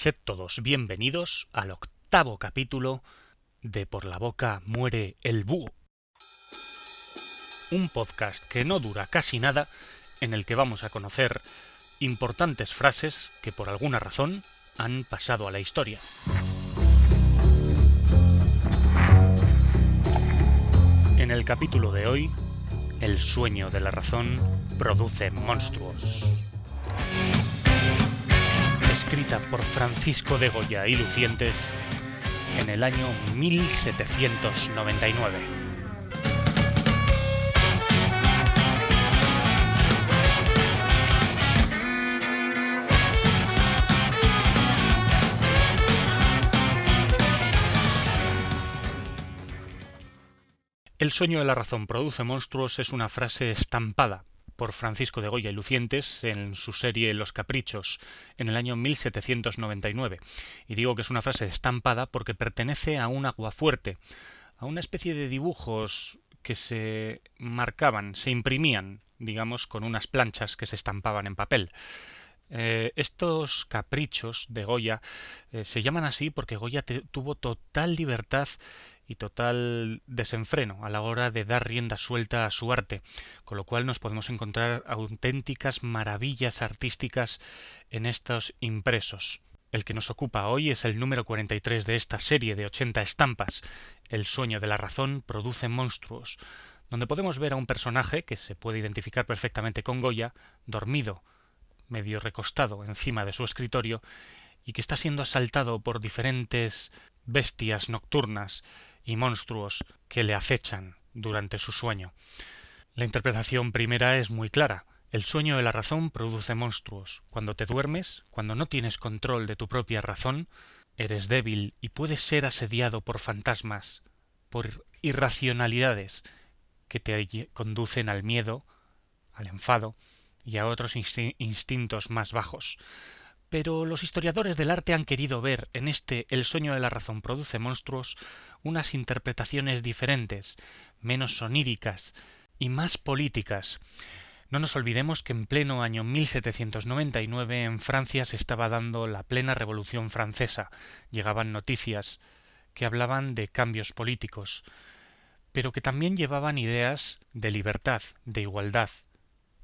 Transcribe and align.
Sed 0.00 0.14
todos 0.24 0.62
bienvenidos 0.62 1.50
al 1.52 1.70
octavo 1.72 2.38
capítulo 2.38 3.02
de 3.60 3.84
Por 3.84 4.06
la 4.06 4.16
boca 4.16 4.62
muere 4.64 5.18
el 5.22 5.44
búho. 5.44 5.74
Un 7.70 7.90
podcast 7.90 8.42
que 8.48 8.64
no 8.64 8.80
dura 8.80 9.08
casi 9.08 9.40
nada, 9.40 9.68
en 10.22 10.32
el 10.32 10.46
que 10.46 10.54
vamos 10.54 10.84
a 10.84 10.88
conocer 10.88 11.42
importantes 11.98 12.72
frases 12.72 13.30
que 13.42 13.52
por 13.52 13.68
alguna 13.68 13.98
razón 13.98 14.42
han 14.78 15.04
pasado 15.04 15.46
a 15.46 15.50
la 15.50 15.60
historia. 15.60 15.98
En 21.18 21.30
el 21.30 21.44
capítulo 21.44 21.92
de 21.92 22.06
hoy, 22.06 22.30
el 23.02 23.18
sueño 23.18 23.68
de 23.68 23.80
la 23.80 23.90
razón 23.90 24.40
produce 24.78 25.30
monstruos 25.30 26.24
escrita 28.90 29.38
por 29.50 29.62
Francisco 29.62 30.38
de 30.38 30.48
Goya 30.48 30.86
y 30.86 30.96
Lucientes 30.96 31.54
en 32.58 32.70
el 32.70 32.82
año 32.82 33.06
1799. 33.36 35.38
El 50.98 51.10
sueño 51.10 51.38
de 51.38 51.46
la 51.46 51.54
razón 51.54 51.86
produce 51.86 52.24
monstruos 52.24 52.78
es 52.78 52.90
una 52.90 53.08
frase 53.08 53.50
estampada 53.50 54.26
por 54.60 54.72
Francisco 54.72 55.22
de 55.22 55.28
Goya 55.28 55.48
y 55.48 55.54
Lucientes 55.54 56.22
en 56.22 56.54
su 56.54 56.74
serie 56.74 57.14
Los 57.14 57.32
Caprichos 57.32 57.98
en 58.36 58.50
el 58.50 58.58
año 58.58 58.76
1799. 58.76 60.18
Y 60.68 60.74
digo 60.74 60.94
que 60.94 61.00
es 61.00 61.08
una 61.08 61.22
frase 61.22 61.46
estampada 61.46 62.04
porque 62.04 62.34
pertenece 62.34 62.98
a 62.98 63.08
un 63.08 63.24
aguafuerte, 63.24 63.96
a 64.58 64.66
una 64.66 64.80
especie 64.80 65.14
de 65.14 65.30
dibujos 65.30 66.18
que 66.42 66.54
se 66.54 67.22
marcaban, 67.38 68.14
se 68.14 68.32
imprimían, 68.32 69.00
digamos, 69.18 69.66
con 69.66 69.82
unas 69.82 70.06
planchas 70.06 70.58
que 70.58 70.66
se 70.66 70.76
estampaban 70.76 71.26
en 71.26 71.36
papel. 71.36 71.70
Eh, 72.50 72.92
estos 72.96 73.64
caprichos 73.64 74.46
de 74.48 74.64
Goya 74.64 75.00
eh, 75.52 75.64
se 75.64 75.82
llaman 75.82 76.04
así 76.04 76.30
porque 76.30 76.56
Goya 76.56 76.82
tuvo 76.82 77.36
total 77.36 77.94
libertad 77.94 78.48
y 79.06 79.16
total 79.16 80.02
desenfreno 80.06 80.84
a 80.84 80.90
la 80.90 81.00
hora 81.00 81.30
de 81.30 81.44
dar 81.44 81.66
rienda 81.66 81.96
suelta 81.96 82.46
a 82.46 82.50
su 82.50 82.72
arte, 82.72 83.02
con 83.44 83.56
lo 83.56 83.64
cual 83.64 83.86
nos 83.86 83.98
podemos 83.98 84.30
encontrar 84.30 84.84
auténticas 84.86 85.82
maravillas 85.82 86.62
artísticas 86.62 87.40
en 87.90 88.06
estos 88.06 88.54
impresos. 88.60 89.42
El 89.72 89.84
que 89.84 89.94
nos 89.94 90.10
ocupa 90.10 90.48
hoy 90.48 90.70
es 90.70 90.84
el 90.84 90.98
número 90.98 91.24
43 91.24 91.86
de 91.86 91.96
esta 91.96 92.18
serie 92.18 92.56
de 92.56 92.66
80 92.66 93.02
estampas. 93.02 93.62
El 94.08 94.26
sueño 94.26 94.58
de 94.58 94.66
la 94.66 94.76
razón 94.76 95.22
produce 95.24 95.68
monstruos, 95.68 96.38
donde 96.88 97.06
podemos 97.06 97.38
ver 97.38 97.52
a 97.52 97.56
un 97.56 97.66
personaje 97.66 98.24
que 98.24 98.36
se 98.36 98.56
puede 98.56 98.80
identificar 98.80 99.26
perfectamente 99.26 99.84
con 99.84 100.00
Goya, 100.00 100.34
dormido, 100.66 101.22
medio 101.90 102.20
recostado 102.20 102.84
encima 102.84 103.24
de 103.24 103.32
su 103.32 103.44
escritorio, 103.44 104.02
y 104.64 104.72
que 104.72 104.80
está 104.80 104.96
siendo 104.96 105.22
asaltado 105.22 105.80
por 105.80 106.00
diferentes 106.00 106.92
bestias 107.24 107.88
nocturnas 107.88 108.62
y 109.04 109.16
monstruos 109.16 109.84
que 110.08 110.24
le 110.24 110.34
acechan 110.34 110.96
durante 111.14 111.58
su 111.58 111.72
sueño. 111.72 112.12
La 112.94 113.04
interpretación 113.04 113.72
primera 113.72 114.18
es 114.18 114.30
muy 114.30 114.50
clara. 114.50 114.84
El 115.10 115.24
sueño 115.24 115.56
de 115.56 115.62
la 115.62 115.72
razón 115.72 116.10
produce 116.10 116.54
monstruos. 116.54 117.22
Cuando 117.30 117.54
te 117.54 117.66
duermes, 117.66 118.24
cuando 118.30 118.54
no 118.54 118.66
tienes 118.66 118.98
control 118.98 119.46
de 119.46 119.56
tu 119.56 119.68
propia 119.68 120.00
razón, 120.00 120.48
eres 120.96 121.28
débil 121.28 121.74
y 121.80 121.88
puedes 121.88 122.20
ser 122.20 122.46
asediado 122.46 123.00
por 123.00 123.18
fantasmas, 123.18 124.02
por 124.50 124.84
irracionalidades 125.02 126.22
que 126.88 127.00
te 127.00 127.48
conducen 127.52 128.08
al 128.08 128.22
miedo, 128.22 128.66
al 129.32 129.46
enfado 129.48 129.96
y 130.44 130.58
a 130.58 130.66
otros 130.66 130.94
instintos 130.96 132.10
más 132.10 132.32
bajos. 132.32 132.78
Pero 133.50 133.84
los 133.84 134.04
historiadores 134.04 134.56
del 134.56 134.70
arte 134.70 134.94
han 134.94 135.04
querido 135.04 135.40
ver 135.40 135.68
en 135.72 135.88
este 135.88 136.26
El 136.30 136.44
sueño 136.44 136.72
de 136.72 136.80
la 136.80 136.88
razón 136.88 137.20
produce 137.20 137.58
monstruos 137.58 138.16
unas 138.62 138.94
interpretaciones 138.94 139.82
diferentes, 139.82 140.56
menos 141.00 141.36
soníricas 141.36 142.14
y 142.58 142.68
más 142.68 142.96
políticas. 142.96 143.80
No 144.50 144.60
nos 144.60 144.76
olvidemos 144.76 145.22
que 145.22 145.32
en 145.32 145.46
pleno 145.46 145.82
año 145.82 146.04
1799 146.04 147.64
en 147.64 147.80
Francia 147.80 148.24
se 148.24 148.36
estaba 148.36 148.68
dando 148.68 149.06
la 149.06 149.24
plena 149.24 149.54
revolución 149.54 150.10
francesa. 150.10 150.70
Llegaban 151.10 151.52
noticias 151.52 152.20
que 152.74 152.84
hablaban 152.84 153.34
de 153.34 153.48
cambios 153.48 153.92
políticos, 153.92 154.64
pero 155.52 155.72
que 155.72 155.80
también 155.80 156.16
llevaban 156.16 156.58
ideas 156.58 157.18
de 157.32 157.50
libertad, 157.50 158.02
de 158.24 158.42
igualdad, 158.42 158.90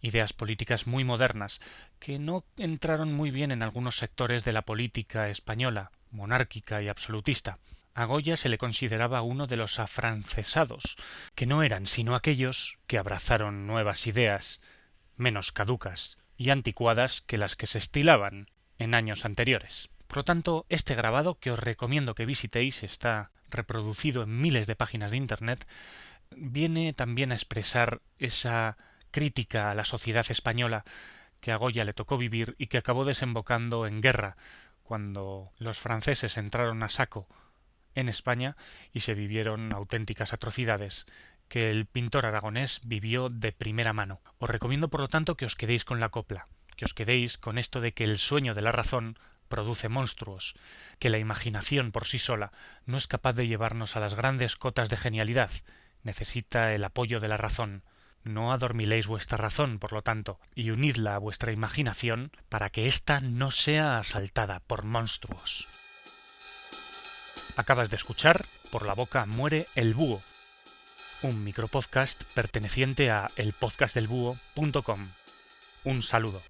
ideas 0.00 0.32
políticas 0.32 0.86
muy 0.86 1.04
modernas, 1.04 1.60
que 1.98 2.18
no 2.18 2.44
entraron 2.56 3.12
muy 3.12 3.30
bien 3.30 3.50
en 3.50 3.62
algunos 3.62 3.98
sectores 3.98 4.44
de 4.44 4.52
la 4.52 4.62
política 4.62 5.28
española, 5.28 5.90
monárquica 6.10 6.82
y 6.82 6.88
absolutista. 6.88 7.58
A 7.94 8.04
Goya 8.04 8.36
se 8.36 8.50
le 8.50 8.58
consideraba 8.58 9.22
uno 9.22 9.46
de 9.46 9.56
los 9.56 9.78
afrancesados, 9.78 10.96
que 11.34 11.46
no 11.46 11.62
eran 11.62 11.86
sino 11.86 12.14
aquellos 12.14 12.78
que 12.86 12.98
abrazaron 12.98 13.66
nuevas 13.66 14.06
ideas, 14.06 14.60
menos 15.16 15.50
caducas 15.50 16.18
y 16.36 16.50
anticuadas 16.50 17.22
que 17.22 17.38
las 17.38 17.56
que 17.56 17.66
se 17.66 17.78
estilaban 17.78 18.50
en 18.78 18.94
años 18.94 19.24
anteriores. 19.24 19.88
Por 20.06 20.18
lo 20.18 20.24
tanto, 20.24 20.66
este 20.68 20.94
grabado 20.94 21.38
que 21.38 21.50
os 21.50 21.58
recomiendo 21.58 22.14
que 22.14 22.26
visitéis 22.26 22.82
está 22.82 23.30
reproducido 23.50 24.22
en 24.22 24.40
miles 24.40 24.66
de 24.66 24.76
páginas 24.76 25.10
de 25.10 25.16
Internet, 25.16 25.66
viene 26.36 26.92
también 26.92 27.32
a 27.32 27.34
expresar 27.34 28.00
esa 28.18 28.76
crítica 29.16 29.70
a 29.70 29.74
la 29.74 29.86
sociedad 29.86 30.26
española 30.28 30.84
que 31.40 31.50
a 31.50 31.56
Goya 31.56 31.84
le 31.84 31.94
tocó 31.94 32.18
vivir 32.18 32.54
y 32.58 32.66
que 32.66 32.76
acabó 32.76 33.06
desembocando 33.06 33.86
en 33.86 34.02
guerra 34.02 34.36
cuando 34.82 35.52
los 35.56 35.78
franceses 35.78 36.36
entraron 36.36 36.82
a 36.82 36.90
saco 36.90 37.26
en 37.94 38.10
España 38.10 38.58
y 38.92 39.00
se 39.00 39.14
vivieron 39.14 39.72
auténticas 39.72 40.34
atrocidades 40.34 41.06
que 41.48 41.70
el 41.70 41.86
pintor 41.86 42.26
aragonés 42.26 42.82
vivió 42.84 43.30
de 43.30 43.52
primera 43.52 43.94
mano. 43.94 44.20
Os 44.36 44.50
recomiendo 44.50 44.90
por 44.90 45.00
lo 45.00 45.08
tanto 45.08 45.34
que 45.34 45.46
os 45.46 45.56
quedéis 45.56 45.86
con 45.86 45.98
la 45.98 46.10
copla, 46.10 46.48
que 46.76 46.84
os 46.84 46.92
quedéis 46.92 47.38
con 47.38 47.56
esto 47.56 47.80
de 47.80 47.94
que 47.94 48.04
el 48.04 48.18
sueño 48.18 48.52
de 48.52 48.60
la 48.60 48.72
razón 48.72 49.18
produce 49.48 49.88
monstruos, 49.88 50.56
que 50.98 51.08
la 51.08 51.16
imaginación 51.16 51.90
por 51.90 52.04
sí 52.04 52.18
sola 52.18 52.52
no 52.84 52.98
es 52.98 53.06
capaz 53.06 53.32
de 53.32 53.48
llevarnos 53.48 53.96
a 53.96 54.00
las 54.00 54.12
grandes 54.12 54.56
cotas 54.56 54.90
de 54.90 54.98
genialidad, 54.98 55.52
necesita 56.02 56.74
el 56.74 56.84
apoyo 56.84 57.18
de 57.18 57.28
la 57.28 57.38
razón, 57.38 57.82
no 58.26 58.52
adormiléis 58.52 59.06
vuestra 59.06 59.38
razón, 59.38 59.78
por 59.78 59.92
lo 59.92 60.02
tanto, 60.02 60.38
y 60.54 60.70
unidla 60.70 61.14
a 61.14 61.18
vuestra 61.18 61.52
imaginación 61.52 62.32
para 62.48 62.70
que 62.70 62.86
ésta 62.86 63.20
no 63.20 63.50
sea 63.50 63.98
asaltada 63.98 64.60
por 64.60 64.84
monstruos. 64.84 65.68
Acabas 67.56 67.88
de 67.88 67.96
escuchar 67.96 68.44
Por 68.70 68.84
la 68.84 68.94
boca 68.94 69.24
muere 69.26 69.66
el 69.76 69.94
búho, 69.94 70.20
un 71.22 71.44
micropodcast 71.44 72.24
perteneciente 72.34 73.10
a 73.10 73.28
elpodcastdelbúho.com. 73.36 75.08
Un 75.84 76.02
saludo. 76.02 76.42